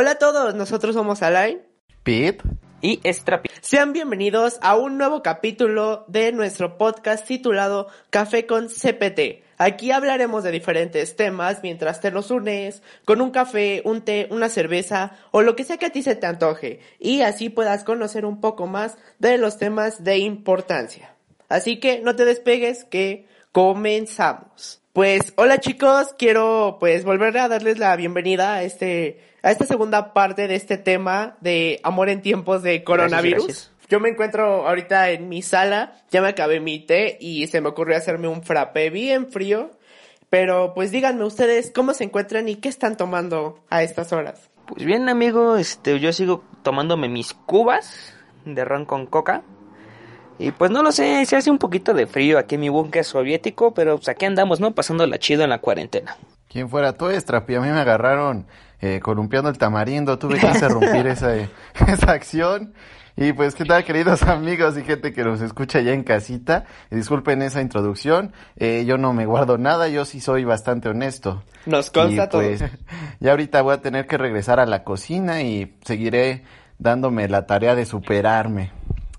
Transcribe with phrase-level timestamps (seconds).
[0.00, 1.60] Hola a todos, nosotros somos Alain
[2.04, 2.42] Pip.
[2.80, 3.50] y Strapi.
[3.60, 9.42] Sean bienvenidos a un nuevo capítulo de nuestro podcast titulado Café con CPT.
[9.56, 14.48] Aquí hablaremos de diferentes temas mientras te los unes con un café, un té, una
[14.48, 18.24] cerveza o lo que sea que a ti se te antoje y así puedas conocer
[18.24, 21.12] un poco más de los temas de importancia.
[21.48, 24.80] Así que no te despegues que comenzamos.
[24.92, 30.12] Pues hola chicos, quiero pues volver a darles la bienvenida a este a esta segunda
[30.12, 33.46] parte de este tema de amor en tiempos de coronavirus.
[33.46, 33.72] gracias.
[33.88, 37.70] Yo me encuentro ahorita en mi sala, ya me acabé mi té y se me
[37.70, 39.70] ocurrió hacerme un frappé bien frío.
[40.28, 44.50] Pero pues díganme ustedes cómo se encuentran y qué están tomando a estas horas.
[44.66, 48.12] Pues bien, amigo, este, yo sigo tomándome mis cubas
[48.44, 49.44] de ron con coca.
[50.38, 53.02] Y pues no lo sé, se hace un poquito de frío aquí en mi búnker
[53.02, 54.74] soviético, pero pues aquí andamos, ¿no?
[54.74, 56.18] Pasándola chido en la cuarentena.
[56.48, 57.54] ¿Quién fuera tú, Strapi?
[57.54, 58.46] A mí me agarraron
[58.80, 60.18] eh, columpiando el tamarindo.
[60.18, 62.74] Tuve que interrumpir esa, esa acción.
[63.20, 66.66] Y pues, ¿qué tal, queridos amigos y gente que nos escucha ya en casita?
[66.88, 68.32] Disculpen esa introducción.
[68.56, 71.42] Eh, yo no me guardo nada, yo sí soy bastante honesto.
[71.66, 72.68] Nos consta y pues, todo.
[73.20, 76.44] ya ahorita voy a tener que regresar a la cocina y seguiré
[76.78, 78.70] dándome la tarea de superarme.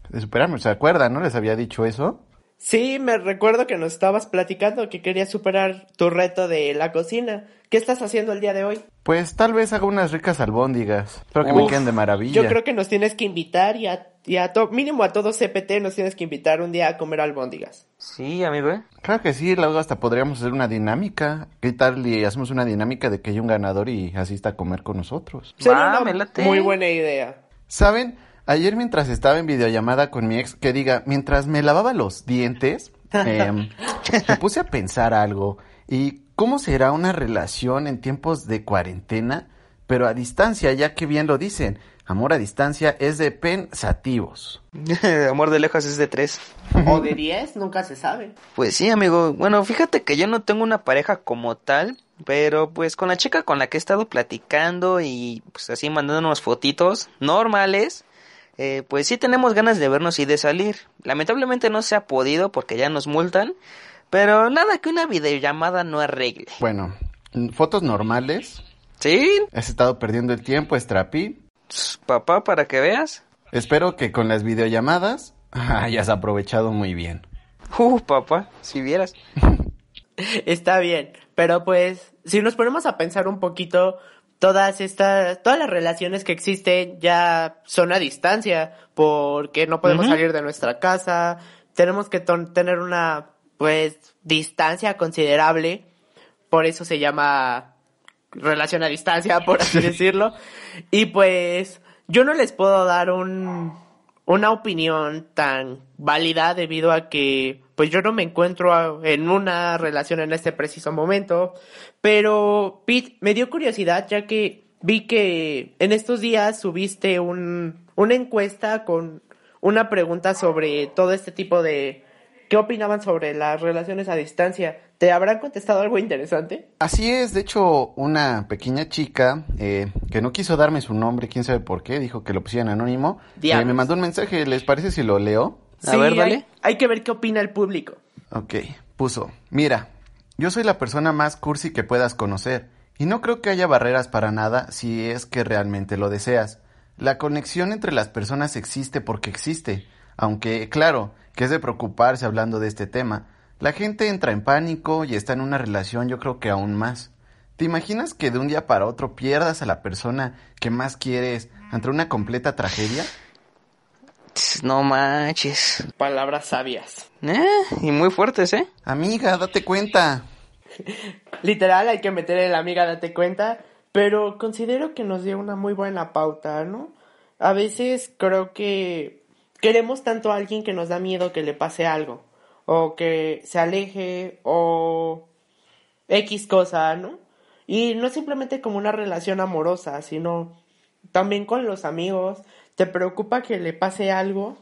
[0.08, 1.14] De superarme, ¿se acuerdan?
[1.14, 2.22] ¿No les había dicho eso?
[2.62, 7.48] Sí, me recuerdo que nos estabas platicando que querías superar tu reto de la cocina.
[7.70, 8.82] ¿Qué estás haciendo el día de hoy?
[9.04, 11.22] Pues tal vez haga unas ricas albóndigas.
[11.26, 12.34] Espero que me queden de maravilla.
[12.42, 15.32] Yo creo que nos tienes que invitar y a, y a to- mínimo a todo
[15.32, 17.88] CPT nos tienes que invitar un día a comer albóndigas.
[17.98, 18.82] Sí, amigo, ¿eh?
[19.04, 21.48] Claro que sí, luego hasta podríamos hacer una dinámica.
[21.62, 24.84] ¿Qué tal y hacemos una dinámica de que haya un ganador y asista a comer
[24.84, 25.56] con nosotros?
[25.60, 26.42] Sería Va, una me late.
[26.42, 27.38] muy buena idea.
[27.68, 28.18] ¿Saben?
[28.50, 32.92] Ayer mientras estaba en videollamada con mi ex, que diga, mientras me lavaba los dientes,
[33.14, 33.70] em,
[34.28, 35.60] me puse a pensar algo.
[35.88, 39.50] ¿Y cómo será una relación en tiempos de cuarentena,
[39.86, 41.78] pero a distancia, ya que bien lo dicen?
[42.08, 44.64] Amor a distancia es de pensativos.
[45.30, 46.40] Amor de lejos es de tres.
[46.88, 48.34] O de 10, nunca se sabe.
[48.56, 49.32] Pues sí, amigo.
[49.34, 53.44] Bueno, fíjate que yo no tengo una pareja como tal, pero pues con la chica
[53.44, 58.06] con la que he estado platicando y pues así mandándonos fotitos normales,
[58.62, 60.76] eh, pues sí tenemos ganas de vernos y de salir.
[61.02, 63.54] Lamentablemente no se ha podido porque ya nos multan,
[64.10, 66.48] pero nada que una videollamada no arregle.
[66.60, 66.94] Bueno,
[67.54, 68.62] fotos normales.
[69.00, 69.32] ¿Sí?
[69.54, 71.40] Has estado perdiendo el tiempo, Strapi.
[72.06, 73.24] Papá, para que veas.
[73.54, 77.26] Espero que con las videollamadas hayas aprovechado muy bien.
[77.78, 79.14] Uh, papá, si vieras.
[80.18, 84.00] Está bien, pero pues si nos ponemos a pensar un poquito,
[84.40, 90.34] todas estas, todas las relaciones que existen ya son a distancia, porque no podemos salir
[90.34, 91.38] de nuestra casa,
[91.74, 93.28] tenemos que tener una,
[93.58, 95.86] pues, distancia considerable,
[96.50, 97.76] por eso se llama
[98.32, 100.34] relación a distancia, por así decirlo,
[100.90, 103.78] y pues yo no les puedo dar un,
[104.30, 110.20] una opinión tan válida debido a que pues yo no me encuentro en una relación
[110.20, 111.56] en este preciso momento,
[112.00, 118.14] pero Pete, me dio curiosidad ya que vi que en estos días subiste un, una
[118.14, 119.24] encuesta con
[119.62, 122.06] una pregunta sobre todo este tipo de
[122.50, 124.80] qué opinaban sobre las relaciones a distancia.
[124.98, 126.72] ¿Te habrán contestado algo interesante?
[126.80, 131.46] Así es, de hecho, una pequeña chica eh, que no quiso darme su nombre, quién
[131.46, 134.92] sabe por qué, dijo que lo pusieran anónimo, eh, me mandó un mensaje, ¿les parece
[134.92, 135.60] si lo leo?
[135.86, 136.36] A ver, dale.
[136.36, 137.94] Hay, hay que ver qué opina el público.
[138.32, 138.56] Ok,
[138.98, 139.90] puso, mira,
[140.38, 144.10] yo soy la persona más cursi que puedas conocer, y no creo que haya barreras
[144.10, 146.60] para nada si es que realmente lo deseas.
[146.98, 149.88] La conexión entre las personas existe porque existe,
[150.20, 153.28] aunque, claro, que es de preocuparse hablando de este tema.
[153.60, 157.12] La gente entra en pánico y está en una relación yo creo que aún más.
[157.56, 161.48] ¿Te imaginas que de un día para otro pierdas a la persona que más quieres
[161.72, 163.06] ante una completa tragedia?
[164.62, 165.88] No manches.
[165.96, 167.10] Palabras sabias.
[167.22, 167.46] Eh,
[167.82, 168.68] y muy fuertes, ¿eh?
[168.84, 170.24] Amiga, date cuenta.
[171.44, 173.60] Literal, hay que meterle la amiga, date cuenta.
[173.94, 176.90] Pero considero que nos dio una muy buena pauta, ¿no?
[177.40, 179.19] A veces creo que
[179.62, 182.24] queremos tanto a alguien que nos da miedo que le pase algo.
[182.66, 184.40] O que se aleje.
[184.44, 185.28] O
[186.08, 187.20] X cosa, ¿no?
[187.68, 190.60] Y no simplemente como una relación amorosa, sino
[191.12, 192.40] también con los amigos.
[192.76, 194.58] Te preocupa que le pase algo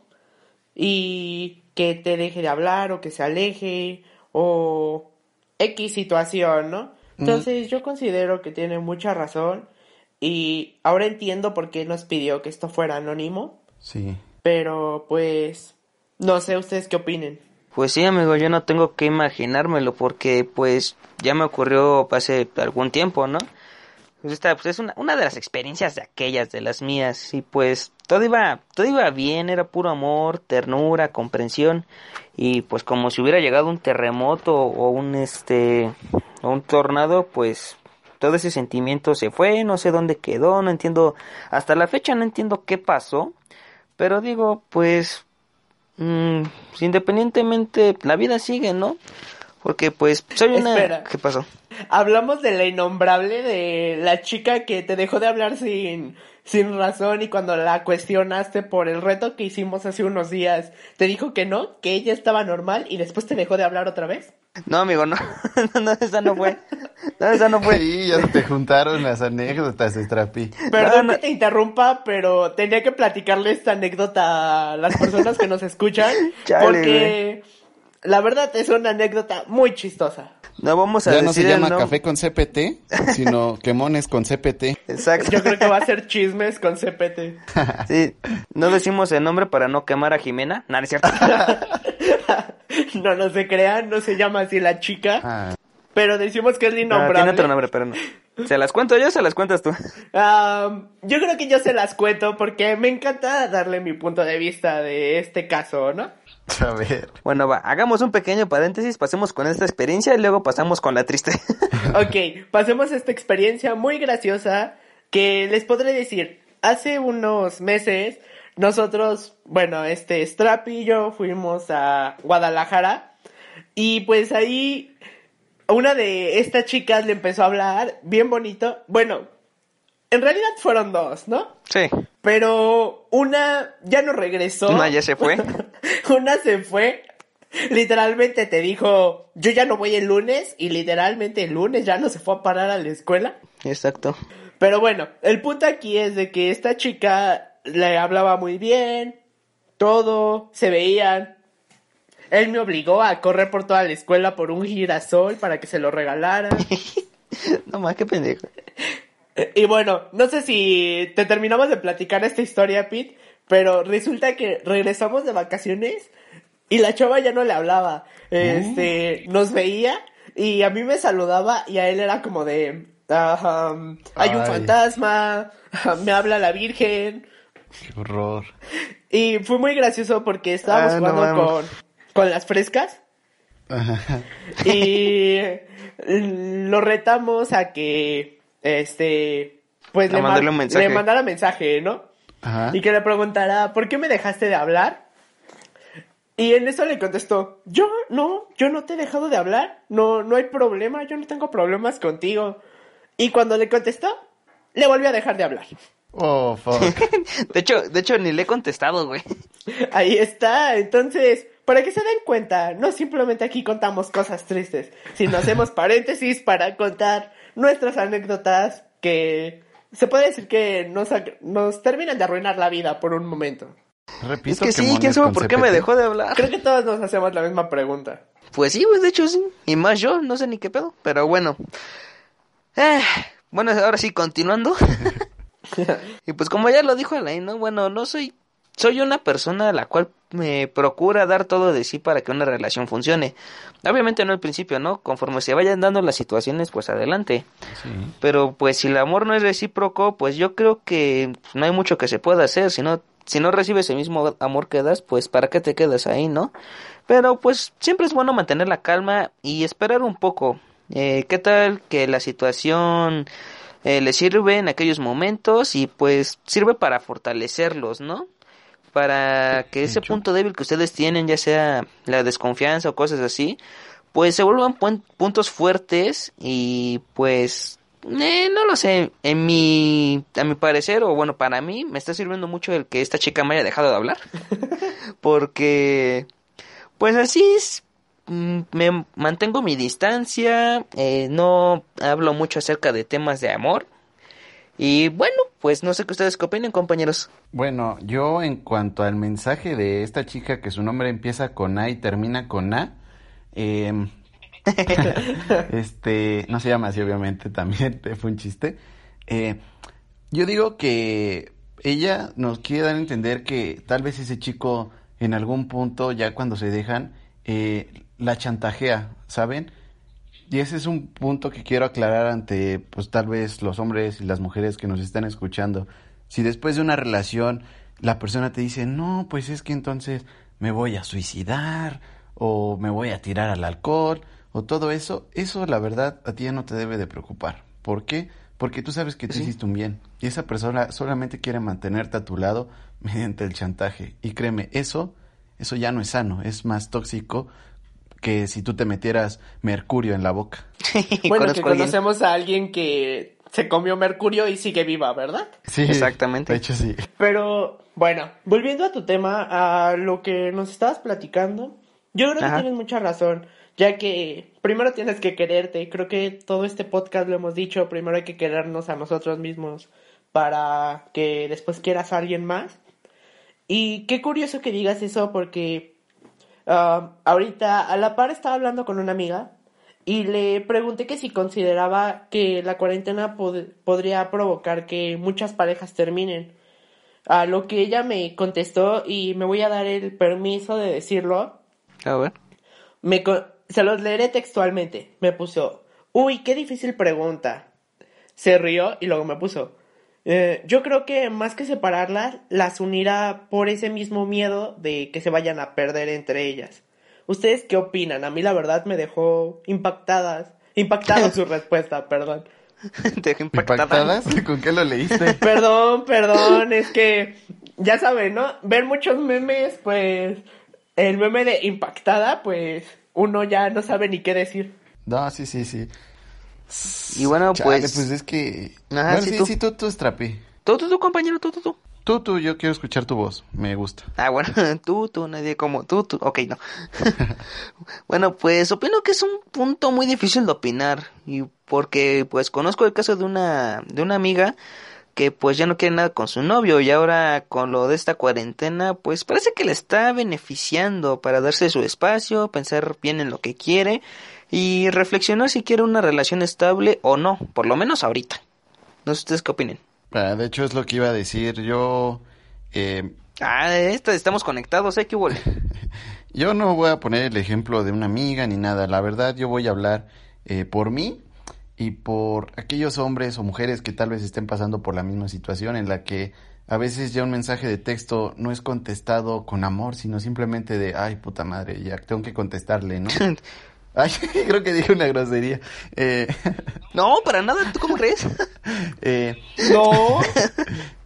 [0.76, 5.12] y que te deje de hablar o que se aleje o
[5.60, 6.92] X situación, ¿no?
[7.18, 9.68] Entonces yo considero que tiene mucha razón
[10.20, 13.64] y ahora entiendo por qué nos pidió que esto fuera anónimo.
[13.80, 14.16] Sí.
[14.48, 15.76] Pero pues
[16.20, 17.38] no sé ustedes qué opinen.
[17.76, 22.90] Pues sí, amigo, yo no tengo que imaginármelo porque pues ya me ocurrió hace algún
[22.90, 23.40] tiempo, ¿no?
[24.22, 27.42] Pues esta pues es una, una de las experiencias de aquellas, de las mías, y
[27.42, 31.86] pues todo iba, todo iba bien, era puro amor, ternura, comprensión,
[32.38, 35.92] y pues como si hubiera llegado un terremoto o un este,
[36.42, 37.76] o un tornado, pues
[38.18, 41.16] todo ese sentimiento se fue, no sé dónde quedó, no entiendo,
[41.52, 43.34] hasta la fecha no entiendo qué pasó,
[43.98, 45.26] pero digo, pues,
[45.98, 46.44] mmm,
[46.80, 48.98] independientemente, la vida sigue, ¿no?
[49.64, 50.76] Porque pues soy una...
[50.76, 51.04] Espera.
[51.04, 51.46] ¿Qué pasó?
[51.90, 57.22] Hablamos de la innombrable de la chica que te dejó de hablar sin, sin razón
[57.22, 61.46] y cuando la cuestionaste por el reto que hicimos hace unos días, te dijo que
[61.46, 64.34] no, que ella estaba normal y después te dejó de hablar otra vez.
[64.66, 65.16] No, amigo, no,
[65.82, 66.58] no, esa no fue.
[67.20, 67.78] No, esa no fue.
[67.78, 70.52] Sí, ya se te juntaron las anécdotas, Strapi.
[70.72, 71.14] Perdón No, no.
[71.14, 76.14] que te interrumpa, pero tenía que platicarle esta anécdota a las personas que nos escuchan,
[76.46, 77.44] Chale, porque
[78.08, 80.32] la verdad es una anécdota muy chistosa.
[80.60, 84.08] No vamos a Ya no se decir el llama nom- café con CPT, sino quemones
[84.08, 84.64] con CPT.
[84.88, 85.30] Exacto.
[85.30, 87.38] Yo creo que va a ser chismes con CPT.
[87.88, 88.16] Sí,
[88.56, 90.66] no decimos el nombre para no quemar a Jimena.
[90.68, 91.08] No, no es cierto.
[92.96, 95.56] no, no se crean, no se llama así la chica, Ah,
[95.94, 97.16] pero decimos que es No, innombrable.
[97.20, 97.96] tiene otro nombre, pero no.
[98.48, 99.72] ¿Se las cuento yo o se las cuentas tú?
[99.72, 104.82] Yo creo que yo se las cuento porque me encanta darle mi punto de vista
[104.82, 106.12] de este caso, ¿no?
[106.62, 107.10] a ver.
[107.24, 111.04] Bueno, va, hagamos un pequeño paréntesis, pasemos con esta experiencia y luego pasamos con la
[111.06, 111.32] triste.
[111.96, 114.76] Ok, pasemos a esta experiencia muy graciosa
[115.10, 116.42] que les podré decir.
[116.62, 118.20] Hace unos meses,
[118.58, 123.16] nosotros, bueno, este Strap y yo fuimos a Guadalajara
[123.74, 124.98] y pues ahí
[125.70, 128.80] una de estas chicas le empezó a hablar bien bonito.
[128.88, 129.28] Bueno,
[130.10, 131.48] en realidad fueron dos, ¿no?
[131.70, 131.90] Sí.
[132.22, 134.70] Pero una ya no regresó.
[134.70, 135.38] Una ya se fue.
[136.10, 137.04] una se fue.
[137.70, 142.10] Literalmente te dijo, yo ya no voy el lunes y literalmente el lunes ya no
[142.10, 143.38] se fue a parar a la escuela.
[143.64, 144.16] Exacto.
[144.60, 149.20] Pero bueno, el punto aquí es de que esta chica le hablaba muy bien,
[149.78, 151.38] todo, se veían.
[152.32, 155.80] Él me obligó a correr por toda la escuela por un girasol para que se
[155.80, 156.50] lo regalara.
[157.66, 158.48] No más, qué pendejo.
[159.56, 163.18] Y bueno, no sé si te terminamos de platicar esta historia, Pete,
[163.48, 166.10] pero resulta que regresamos de vacaciones
[166.70, 168.06] y la chava ya no le hablaba.
[168.32, 170.00] Este, nos veía
[170.36, 174.42] y a mí me saludaba y a él era como de, "Ah, um, hay un
[174.42, 174.48] Ay.
[174.48, 175.52] fantasma,
[176.04, 177.28] me habla la Virgen.
[177.70, 178.46] Qué horror.
[179.10, 181.66] Y fue muy gracioso porque estábamos Ah, jugando con,
[182.14, 183.02] con las frescas
[183.70, 184.22] Ajá.
[184.66, 185.40] y
[186.08, 189.62] lo retamos a que, este,
[189.92, 190.88] pues le, mandarle un mensaje.
[190.88, 192.04] le mandara mensaje, ¿no?
[192.42, 192.72] Ajá.
[192.74, 195.08] Y que le preguntara, ¿por qué me dejaste de hablar?
[196.40, 200.22] Y en eso le contestó, yo no, yo no te he dejado de hablar, no,
[200.22, 202.62] no hay problema, yo no tengo problemas contigo.
[203.18, 204.16] Y cuando le contestó,
[204.76, 205.66] le volvió a dejar de hablar.
[206.12, 206.80] Oh, fuck.
[207.54, 209.22] De hecho, de hecho ni le he contestado, güey.
[209.92, 215.38] Ahí está, entonces, para que se den cuenta, no simplemente aquí contamos cosas tristes, sino
[215.38, 221.10] hacemos paréntesis para contar nuestras anécdotas que se puede decir que nos,
[221.42, 223.76] nos terminan de arruinar la vida por un momento.
[224.22, 226.36] Repito Es que sí, quién sabe por qué me dejó de hablar.
[226.36, 228.22] Creo que todos nos hacemos la misma pregunta.
[228.54, 229.44] Pues sí, güey, de hecho sí.
[229.66, 230.94] Y más yo, no sé ni qué pedo.
[231.02, 231.58] Pero bueno.
[232.76, 233.02] Eh,
[233.50, 234.76] bueno, ahora sí, continuando.
[236.26, 237.58] y pues como ya lo dijo Alain, ¿no?
[237.58, 238.34] Bueno, no soy...
[238.78, 242.46] Soy una persona a la cual me procura dar todo de sí para que una
[242.46, 243.34] relación funcione.
[243.84, 245.00] Obviamente no al principio, ¿no?
[245.02, 247.44] Conforme se vayan dando las situaciones, pues adelante.
[247.82, 247.90] Sí.
[248.20, 251.98] Pero pues si el amor no es recíproco, pues yo creo que no hay mucho
[251.98, 252.70] que se pueda hacer.
[252.70, 256.06] Si no, si no recibes el mismo amor que das, pues para qué te quedas
[256.06, 256.54] ahí, ¿no?
[257.08, 260.60] Pero pues siempre es bueno mantener la calma y esperar un poco.
[260.94, 263.26] Eh, ¿Qué tal que la situación
[263.84, 268.28] eh, le sirve en aquellos momentos y pues sirve para fortalecerlos, ¿no?
[268.98, 273.60] Para que ese punto débil que ustedes tienen, ya sea la desconfianza o cosas así,
[274.12, 277.78] pues se vuelvan puntos fuertes y pues
[278.10, 282.16] eh, no lo sé, en mi, a mi parecer, o bueno, para mí, me está
[282.16, 284.18] sirviendo mucho el que esta chica me haya dejado de hablar.
[285.22, 286.26] Porque,
[286.98, 287.84] pues así es,
[288.26, 293.86] mm, me mantengo mi distancia, eh, no hablo mucho acerca de temas de amor.
[294.78, 297.30] Y bueno, pues no sé qué ustedes qué opinan, compañeros.
[297.52, 301.90] Bueno, yo en cuanto al mensaje de esta chica que su nombre empieza con A
[301.90, 302.96] y termina con A,
[303.54, 303.92] eh,
[305.72, 308.78] este, no se llama así, obviamente, también fue un chiste.
[309.26, 309.60] Eh,
[310.32, 311.54] yo digo que
[311.84, 316.36] ella nos quiere dar a entender que tal vez ese chico en algún punto, ya
[316.36, 317.14] cuando se dejan,
[317.46, 319.72] eh, la chantajea, ¿saben?
[320.50, 324.24] Y ese es un punto que quiero aclarar ante, pues tal vez los hombres y
[324.24, 325.88] las mujeres que nos están escuchando.
[326.30, 327.64] Si después de una relación
[328.00, 330.26] la persona te dice, no, pues es que entonces
[330.60, 332.00] me voy a suicidar
[332.36, 336.46] o me voy a tirar al alcohol o todo eso, eso la verdad a ti
[336.46, 337.64] ya no te debe de preocupar.
[337.82, 338.30] ¿Por qué?
[338.58, 342.26] Porque tú sabes que te hiciste un bien y esa persona solamente quiere mantenerte a
[342.26, 342.70] tu lado
[343.02, 344.16] mediante el chantaje.
[344.22, 345.14] Y créeme, eso,
[345.60, 347.48] eso ya no es sano, es más tóxico
[348.22, 350.66] que si tú te metieras mercurio en la boca.
[351.30, 355.48] bueno, que conocemos a alguien que se comió mercurio y sigue viva, ¿verdad?
[355.64, 356.54] Sí, exactamente.
[356.54, 356.96] De hecho, sí.
[357.18, 359.48] Pero, bueno, volviendo a tu tema,
[359.90, 361.78] a lo que nos estabas platicando,
[362.14, 363.48] yo creo que tienes mucha razón
[363.78, 365.88] ya que primero tienes que quererte.
[365.88, 369.90] Creo que todo este podcast lo hemos dicho, primero hay que querernos a nosotros mismos
[370.32, 372.80] para que después quieras a alguien más.
[373.68, 375.97] Y qué curioso que digas eso porque
[376.68, 379.52] ah, ahorita a la par estaba hablando con una amiga
[380.08, 386.54] y le pregunté que si consideraba que la cuarentena podría provocar que muchas parejas terminen.
[387.26, 391.60] A lo que ella me contestó y me voy a dar el permiso de decirlo.
[392.06, 392.32] A ver.
[393.02, 393.22] Me,
[393.68, 395.18] se los leeré textualmente.
[395.20, 395.84] Me puso,
[396.14, 397.74] uy, qué difícil pregunta.
[398.34, 399.74] Se rió y luego me puso,
[400.30, 405.22] eh, yo creo que más que separarlas, las unirá por ese mismo miedo de que
[405.22, 406.84] se vayan a perder entre ellas.
[407.28, 408.26] ¿Ustedes qué opinan?
[408.26, 412.44] A mí la verdad me dejó impactadas, impactada su respuesta, perdón.
[413.22, 414.26] ¿Te dejó impactadas?
[414.46, 415.34] ¿Con qué lo leíste?
[415.36, 417.38] Perdón, perdón, es que
[417.78, 418.52] ya saben, ¿no?
[418.64, 420.40] Ver muchos memes, pues
[420.98, 424.74] el meme de impactada, pues uno ya no sabe ni qué decir.
[425.06, 425.88] No, sí, sí, sí.
[427.16, 427.94] Y bueno, pues...
[427.94, 428.76] pues es que...
[428.92, 429.46] Ajá, sí, sí, tú.
[429.46, 429.88] sí, tú, tú,
[430.64, 431.78] Tú, tú, tú, compañero, tú, tú, tú.
[432.04, 434.04] Tú, tú, yo quiero escuchar tu voz, me gusta.
[434.16, 434.50] Ah, bueno,
[434.86, 436.58] tú, tú, nadie como tú, tú, ok, no.
[438.08, 442.86] bueno, pues opino que es un punto muy difícil de opinar, y porque pues conozco
[442.86, 444.56] el caso de una, de una amiga
[445.16, 448.16] que pues ya no quiere nada con su novio y ahora con lo de esta
[448.16, 453.42] cuarentena pues parece que le está beneficiando para darse su espacio, pensar bien en lo
[453.42, 454.02] que quiere
[454.50, 458.42] y reflexionar si quiere una relación estable o no, por lo menos ahorita.
[459.06, 459.80] No sé ustedes qué opinen.
[460.12, 462.22] Ah, de hecho es lo que iba a decir, yo...
[462.74, 463.14] Eh...
[463.40, 465.06] Ah, estamos conectados, ¿eh?
[465.06, 465.30] ¿Qué hubo?
[466.34, 469.48] yo no voy a poner el ejemplo de una amiga ni nada, la verdad yo
[469.48, 470.08] voy a hablar
[470.46, 471.22] eh, por mí
[471.78, 475.76] y por aquellos hombres o mujeres que tal vez estén pasando por la misma situación
[475.76, 476.34] en la que
[476.68, 480.96] a veces ya un mensaje de texto no es contestado con amor, sino simplemente de,
[480.96, 483.10] ay, puta madre, ya tengo que contestarle, ¿no?
[483.98, 484.12] ay,
[484.48, 485.60] creo que dije una grosería.
[485.96, 486.28] Eh...
[486.94, 488.26] No, para nada, ¿tú cómo crees?
[489.04, 489.36] eh...
[489.72, 490.20] No.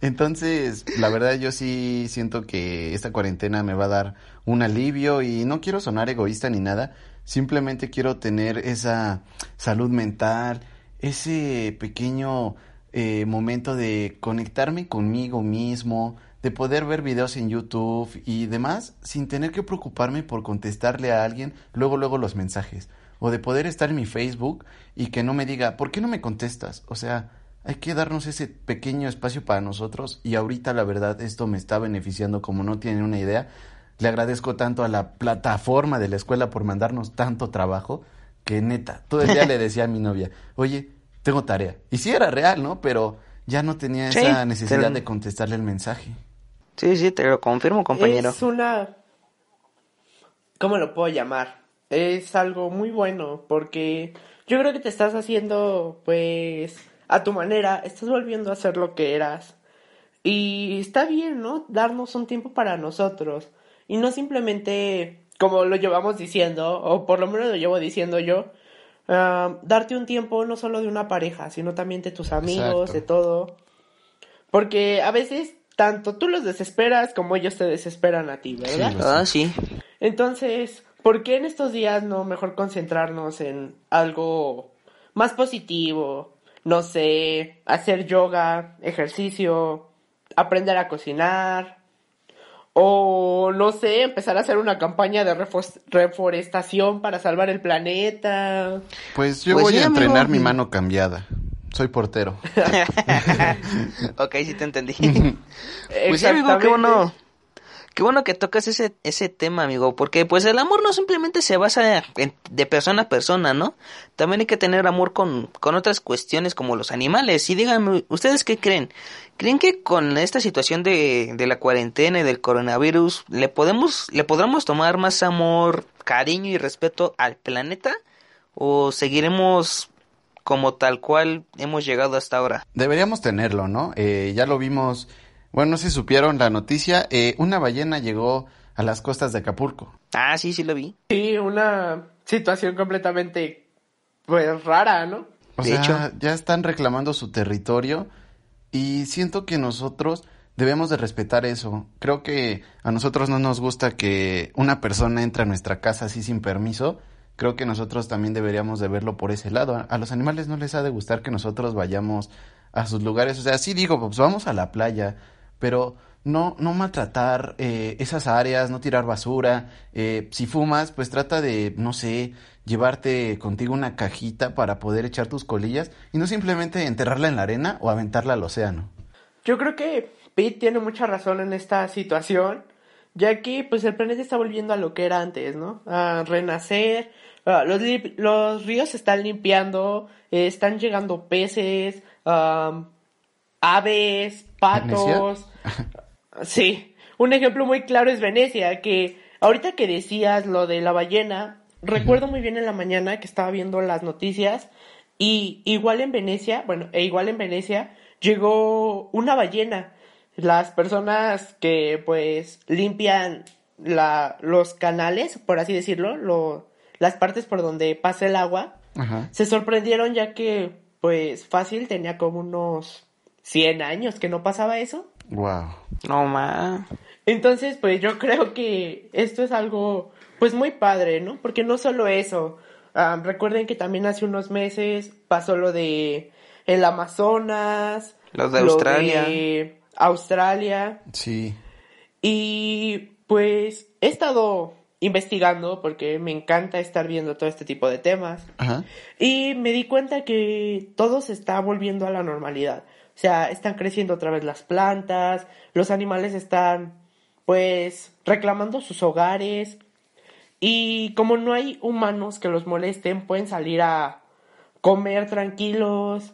[0.00, 4.14] Entonces, la verdad yo sí siento que esta cuarentena me va a dar
[4.46, 6.94] un alivio y no quiero sonar egoísta ni nada,
[7.24, 9.22] Simplemente quiero tener esa
[9.56, 10.60] salud mental,
[10.98, 12.56] ese pequeño
[12.92, 19.28] eh, momento de conectarme conmigo mismo, de poder ver videos en YouTube y demás sin
[19.28, 23.90] tener que preocuparme por contestarle a alguien luego luego los mensajes o de poder estar
[23.90, 24.64] en mi Facebook
[24.96, 26.82] y que no me diga, ¿por qué no me contestas?
[26.88, 27.30] O sea,
[27.62, 31.78] hay que darnos ese pequeño espacio para nosotros y ahorita la verdad esto me está
[31.78, 33.48] beneficiando como no tienen una idea
[34.02, 38.02] le agradezco tanto a la plataforma de la escuela por mandarnos tanto trabajo
[38.44, 40.90] que neta, todo el día le decía a mi novia, oye,
[41.22, 41.76] tengo tarea.
[41.90, 42.80] Y sí era real, ¿no?
[42.80, 46.10] Pero ya no tenía esa necesidad de contestarle el mensaje.
[46.76, 48.30] Sí, sí, te lo confirmo, compañero.
[48.30, 48.96] Es una...
[50.58, 51.62] ¿Cómo lo puedo llamar?
[51.90, 54.14] Es algo muy bueno porque
[54.46, 56.76] yo creo que te estás haciendo, pues,
[57.08, 59.56] a tu manera, estás volviendo a ser lo que eras.
[60.22, 61.64] Y está bien, ¿no?
[61.68, 63.48] Darnos un tiempo para nosotros
[63.88, 68.52] y no simplemente como lo llevamos diciendo, o por lo menos lo llevo diciendo yo,
[69.08, 73.02] ah, darte un tiempo no solo de una pareja, sino también de tus amigos, de
[73.02, 73.56] todo.
[74.52, 78.94] Porque a veces tanto tú los desesperas como ellos te desesperan a ti, ¿verdad?
[79.00, 79.52] ah, sí.
[79.98, 84.70] Entonces, ¿por qué en estos días no mejor concentrarnos en algo
[85.14, 86.36] más positivo?
[86.62, 89.88] No sé, hacer yoga, ejercicio,
[90.36, 91.78] aprender a cocinar,
[92.74, 95.34] o no sé, empezar a hacer una campaña de
[95.90, 98.82] reforestación para salvar el planeta.
[99.16, 101.26] Pues yo voy a entrenar mi mano cambiada.
[101.74, 102.38] Soy portero.
[104.18, 104.94] ok, sí te entendí.
[106.08, 107.12] pues sí, amigo, qué bueno.
[107.94, 111.58] Qué bueno que tocas ese, ese tema, amigo, porque pues el amor no simplemente se
[111.58, 113.74] basa en, de persona a persona, ¿no?
[114.16, 117.50] También hay que tener amor con, con otras cuestiones como los animales.
[117.50, 118.90] Y díganme, ¿ustedes qué creen?
[119.36, 124.24] ¿Creen que con esta situación de, de la cuarentena y del coronavirus le podemos, le
[124.24, 127.94] podremos tomar más amor, cariño y respeto al planeta?
[128.54, 129.90] ¿O seguiremos
[130.44, 132.66] como tal cual hemos llegado hasta ahora.
[132.74, 133.92] Deberíamos tenerlo, ¿no?
[133.96, 135.08] Eh, ya lo vimos,
[135.52, 139.40] bueno, no sé si supieron la noticia, eh, una ballena llegó a las costas de
[139.40, 139.98] Acapulco.
[140.14, 140.96] Ah, sí, sí lo vi.
[141.10, 143.68] Sí, una situación completamente,
[144.26, 145.26] pues, rara, ¿no?
[145.56, 146.16] O sea, hecho.
[146.18, 148.08] ya están reclamando su territorio
[148.70, 150.24] y siento que nosotros
[150.56, 151.86] debemos de respetar eso.
[151.98, 156.22] Creo que a nosotros no nos gusta que una persona entre a nuestra casa así
[156.22, 156.98] sin permiso
[157.42, 159.84] creo que nosotros también deberíamos de verlo por ese lado.
[159.88, 162.30] A los animales no les ha de gustar que nosotros vayamos
[162.70, 163.36] a sus lugares.
[163.40, 165.16] O sea, sí digo, pues vamos a la playa,
[165.58, 169.70] pero no, no maltratar eh, esas áreas, no tirar basura.
[169.92, 172.34] Eh, si fumas, pues trata de, no sé,
[172.64, 177.42] llevarte contigo una cajita para poder echar tus colillas y no simplemente enterrarla en la
[177.42, 178.88] arena o aventarla al océano.
[179.44, 182.62] Yo creo que Pete tiene mucha razón en esta situación,
[183.14, 185.82] ya que pues el planeta está volviendo a lo que era antes, ¿no?
[185.86, 187.10] A renacer,
[187.44, 187.82] Ah, los,
[188.16, 192.02] los, ríos se están limpiando, eh, están llegando peces,
[193.60, 195.48] aves, patos.
[196.42, 201.62] sí, un ejemplo muy claro es Venecia, que ahorita que decías lo de la ballena,
[201.82, 204.68] recuerdo muy bien en la mañana que estaba viendo las noticias
[205.18, 209.92] y igual en Venecia, bueno, e igual en Venecia llegó una ballena.
[210.34, 213.44] Las personas que pues limpian
[213.78, 216.71] la, los canales, por así decirlo, lo,
[217.02, 218.76] las partes por donde pasa el agua,
[219.32, 223.08] se sorprendieron ya que, pues, fácil, tenía como unos
[223.42, 225.10] 100 años que no pasaba eso.
[225.28, 225.64] Wow.
[226.08, 226.86] No más.
[227.26, 231.42] Entonces, pues yo creo que esto es algo, pues muy padre, ¿no?
[231.42, 232.58] Porque no solo eso.
[232.94, 236.30] Recuerden que también hace unos meses pasó lo de
[236.66, 238.14] el Amazonas.
[238.30, 239.24] Lo de Australia.
[239.24, 241.02] De Australia.
[241.12, 241.52] Sí.
[242.20, 248.46] Y pues he estado investigando porque me encanta estar viendo todo este tipo de temas.
[249.18, 252.84] Y me di cuenta que todo se está volviendo a la normalidad.
[253.08, 256.94] O sea, están creciendo otra vez las plantas, los animales están
[257.44, 259.78] pues reclamando sus hogares
[260.60, 264.22] y como no hay humanos que los molesten, pueden salir a
[264.80, 266.32] comer tranquilos.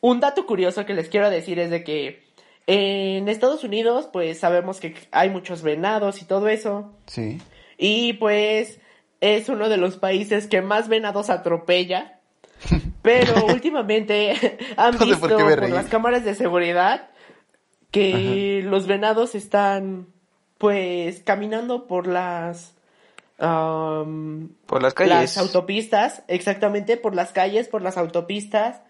[0.00, 2.24] Un dato curioso que les quiero decir es de que
[2.66, 6.94] en Estados Unidos pues sabemos que hay muchos venados y todo eso.
[7.04, 7.38] Sí.
[7.82, 8.78] Y pues
[9.20, 12.20] es uno de los países que más venados atropella.
[13.02, 17.08] Pero últimamente han visto por, las cámaras de seguridad
[17.90, 20.06] que los venados están
[20.58, 22.74] pues caminando por las
[23.38, 25.14] por las calles.
[25.14, 28.82] las autopistas exactamente por las calles por las autopistas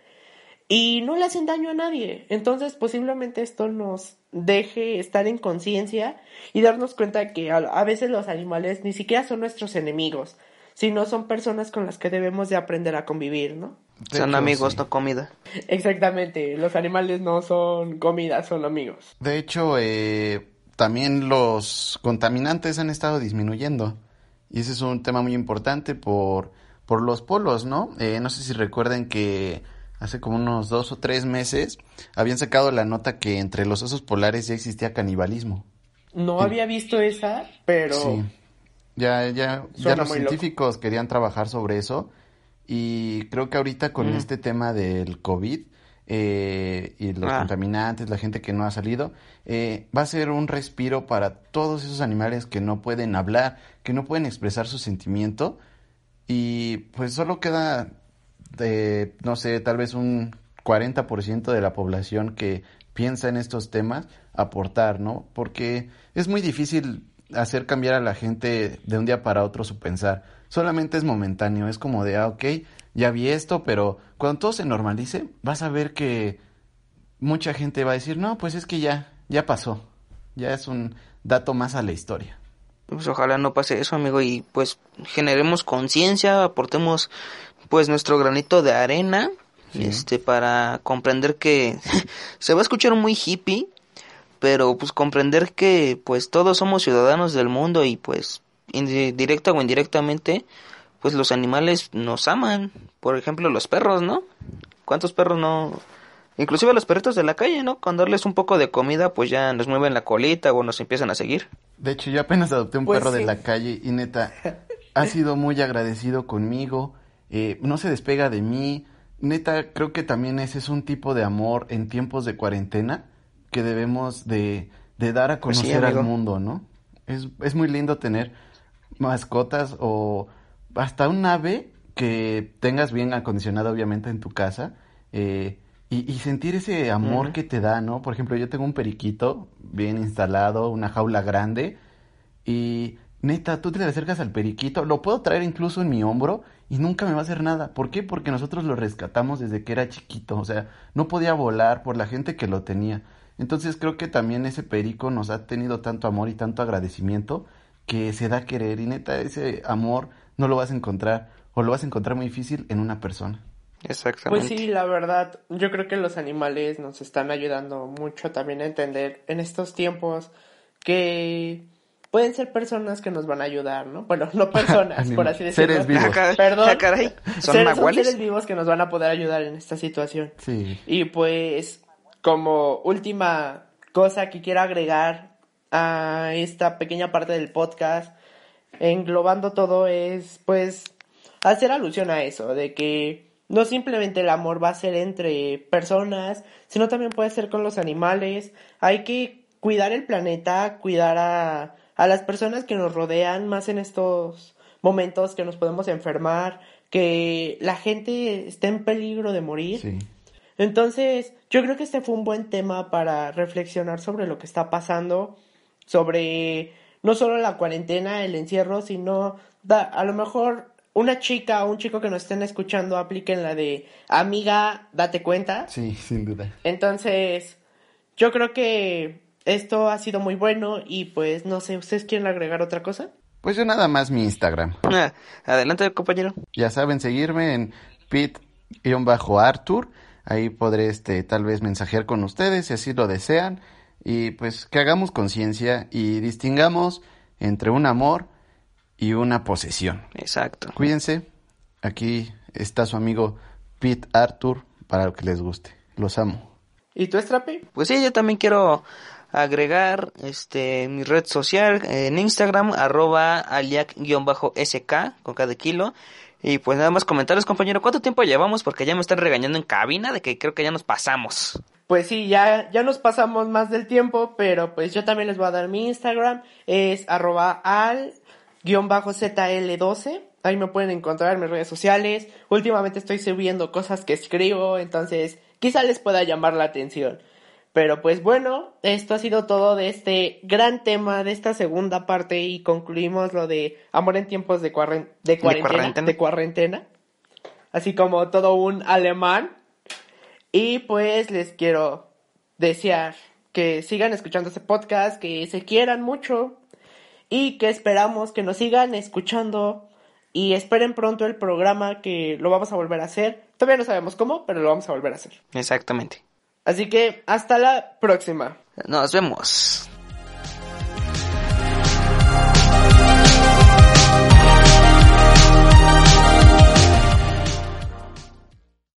[0.70, 2.26] y no le hacen daño a nadie.
[2.28, 8.28] Entonces, posiblemente esto nos deje estar en conciencia y darnos cuenta que a, veces los
[8.28, 10.36] animales ni siquiera son nuestros enemigos,
[10.74, 13.76] sino son personas con las que debemos de aprender a convivir, ¿no?
[14.12, 15.32] son amigos, no comida.
[15.66, 19.16] Exactamente, los animales no son comida, son amigos.
[19.18, 23.96] De hecho, eh, también los contaminantes han estado disminuyendo.
[24.48, 26.52] Y ese es un tema muy importante por,
[26.86, 27.90] por los polos, ¿no?
[27.98, 29.62] Eh, no sé si recuerden que
[30.00, 31.78] hace como unos dos o tres meses,
[32.16, 35.64] habían sacado la nota que entre los osos polares ya existía canibalismo.
[36.12, 37.94] No había visto esa, pero...
[37.94, 38.24] Sí.
[38.96, 42.10] Ya, ya, ya los científicos querían trabajar sobre eso
[42.66, 45.60] y creo que ahorita con este tema del COVID
[46.06, 47.38] eh, y los ah.
[47.38, 49.12] contaminantes, la gente que no ha salido,
[49.46, 53.92] eh, va a ser un respiro para todos esos animales que no pueden hablar, que
[53.92, 55.58] no pueden expresar su sentimiento
[56.26, 57.99] y pues solo queda
[58.56, 64.08] de, no sé, tal vez un 40% de la población que piensa en estos temas
[64.34, 65.26] aportar, ¿no?
[65.32, 69.78] Porque es muy difícil hacer cambiar a la gente de un día para otro su
[69.78, 70.24] pensar.
[70.48, 72.44] Solamente es momentáneo, es como de, ah, ok,
[72.94, 76.40] ya vi esto, pero cuando todo se normalice, vas a ver que
[77.20, 79.88] mucha gente va a decir, no, pues es que ya, ya pasó,
[80.34, 82.38] ya es un dato más a la historia.
[82.86, 87.08] Pues ojalá no pase eso, amigo, y pues generemos conciencia, aportemos
[87.70, 89.30] pues nuestro granito de arena,
[89.72, 91.78] este, para comprender que
[92.38, 93.68] se va a escuchar muy hippie,
[94.40, 100.44] pero pues comprender que pues todos somos ciudadanos del mundo y pues directa o indirectamente
[101.00, 104.22] pues los animales nos aman, por ejemplo los perros, ¿no?
[104.84, 105.80] ¿Cuántos perros no
[106.36, 107.80] Inclusive los perritos de la calle, ¿no?
[107.80, 111.10] Con darles un poco de comida, pues ya nos mueven la colita o nos empiezan
[111.10, 111.48] a seguir.
[111.76, 114.32] De hecho, yo apenas adopté un pues perro de la calle y neta,
[114.94, 116.94] ha sido muy agradecido conmigo,
[117.30, 118.86] eh, no se despega de mí.
[119.20, 123.06] Neta, creo que también ese es un tipo de amor en tiempos de cuarentena
[123.50, 126.62] que debemos de, dar a pues conocer al mundo, ¿no?
[127.06, 128.32] Es, es muy lindo tener
[128.98, 130.28] mascotas o
[130.74, 134.74] hasta un ave que tengas bien acondicionado obviamente en tu casa.
[135.12, 135.58] Eh,
[135.92, 138.00] y, sentir ese amor que te da, ¿no?
[138.00, 141.78] Por ejemplo, yo tengo un periquito bien instalado, una jaula grande,
[142.44, 146.44] y neta, tú te le acercas al periquito, lo puedo traer incluso en mi hombro
[146.70, 147.74] y nunca me va a hacer nada.
[147.74, 148.02] ¿Por qué?
[148.02, 152.06] Porque nosotros lo rescatamos desde que era chiquito, o sea, no podía volar por la
[152.06, 153.02] gente que lo tenía.
[153.36, 157.44] Entonces creo que también ese perico nos ha tenido tanto amor y tanto agradecimiento
[157.86, 161.62] que se da a querer y neta ese amor no lo vas a encontrar o
[161.62, 163.42] lo vas a encontrar muy difícil en una persona.
[163.82, 164.46] Exactamente.
[164.46, 168.66] Pues sí, la verdad, yo creo que los animales nos están ayudando mucho también a
[168.66, 170.30] entender en estos tiempos
[170.84, 171.66] que
[172.10, 174.02] pueden ser personas que nos van a ayudar, ¿no?
[174.02, 175.74] Bueno, no personas, por así decirlo.
[175.74, 176.16] Seres vivos.
[176.36, 176.68] Perdón.
[177.40, 180.32] ¿Son, seres, son seres vivos que nos van a poder ayudar en esta situación.
[180.38, 180.80] Sí.
[180.86, 181.82] Y pues,
[182.20, 185.36] como última cosa que quiero agregar
[185.70, 188.12] a esta pequeña parte del podcast,
[188.80, 190.84] englobando todo, es pues
[191.42, 196.44] hacer alusión a eso, de que no simplemente el amor va a ser entre personas,
[196.66, 198.52] sino también puede ser con los animales.
[198.80, 203.76] Hay que cuidar el planeta, cuidar a, a las personas que nos rodean, más en
[203.76, 209.98] estos momentos que nos podemos enfermar, que la gente está en peligro de morir.
[210.56, 214.70] Entonces, yo creo que este fue un buen tema para reflexionar sobre lo que está
[214.70, 215.36] pasando,
[215.84, 219.36] sobre no solo la cuarentena, el encierro, sino
[219.68, 223.86] a lo mejor una chica o un chico que nos estén escuchando apliquen la de
[224.08, 225.68] amiga, date cuenta.
[225.68, 226.50] Sí, sin duda.
[226.64, 227.58] Entonces,
[228.16, 232.62] yo creo que esto ha sido muy bueno y pues no sé, ¿ustedes quieren agregar
[232.62, 233.10] otra cosa?
[233.40, 234.76] Pues yo nada más mi Instagram.
[234.84, 235.12] Ah,
[235.44, 236.34] adelante, compañero.
[236.54, 237.72] Ya saben, seguirme en
[238.10, 239.90] pit-arthur.
[240.24, 243.60] Ahí podré este, tal vez mensajear con ustedes si así lo desean.
[244.04, 247.02] Y pues que hagamos conciencia y distingamos
[247.38, 248.28] entre un amor
[248.96, 250.02] y una posesión.
[250.14, 250.68] Exacto.
[250.74, 251.28] Cuídense.
[251.82, 253.36] Aquí está su amigo
[253.78, 255.74] Pete Arthur para lo que les guste.
[255.96, 256.50] Los amo.
[256.94, 257.62] ¿Y tú, Strapi?
[257.72, 258.84] Pues sí, yo también quiero
[259.32, 265.94] agregar este mi red social en Instagram, arroba aliac-sk con cada kilo.
[266.42, 268.62] Y pues nada más comentarios, compañero, ¿cuánto tiempo llevamos?
[268.62, 271.60] Porque ya me están regañando en cabina de que creo que ya nos pasamos.
[271.86, 275.48] Pues sí, ya, ya nos pasamos más del tiempo, pero pues yo también les voy
[275.48, 278.14] a dar mi Instagram, es arroba al
[278.62, 280.22] guion bajo ZL12.
[280.42, 282.28] Ahí me pueden encontrar en mis redes sociales.
[282.48, 287.20] Últimamente estoy subiendo cosas que escribo, entonces quizá les pueda llamar la atención.
[287.72, 292.40] Pero pues bueno, esto ha sido todo de este gran tema, de esta segunda parte
[292.40, 294.70] y concluimos lo de amor en tiempos de,
[295.22, 296.88] de, cuarentena, de cuarentena.
[297.72, 299.56] Así como todo un alemán.
[300.50, 302.08] Y pues les quiero
[302.58, 303.14] desear
[303.52, 306.56] que sigan escuchando este podcast, que se quieran mucho,
[307.30, 309.88] y que esperamos que nos sigan escuchando
[310.32, 313.44] y esperen pronto el programa que lo vamos a volver a hacer.
[313.56, 315.40] Todavía no sabemos cómo, pero lo vamos a volver a hacer.
[315.54, 316.22] Exactamente.
[316.70, 318.58] Así que hasta la próxima.
[318.86, 319.90] Nos vemos.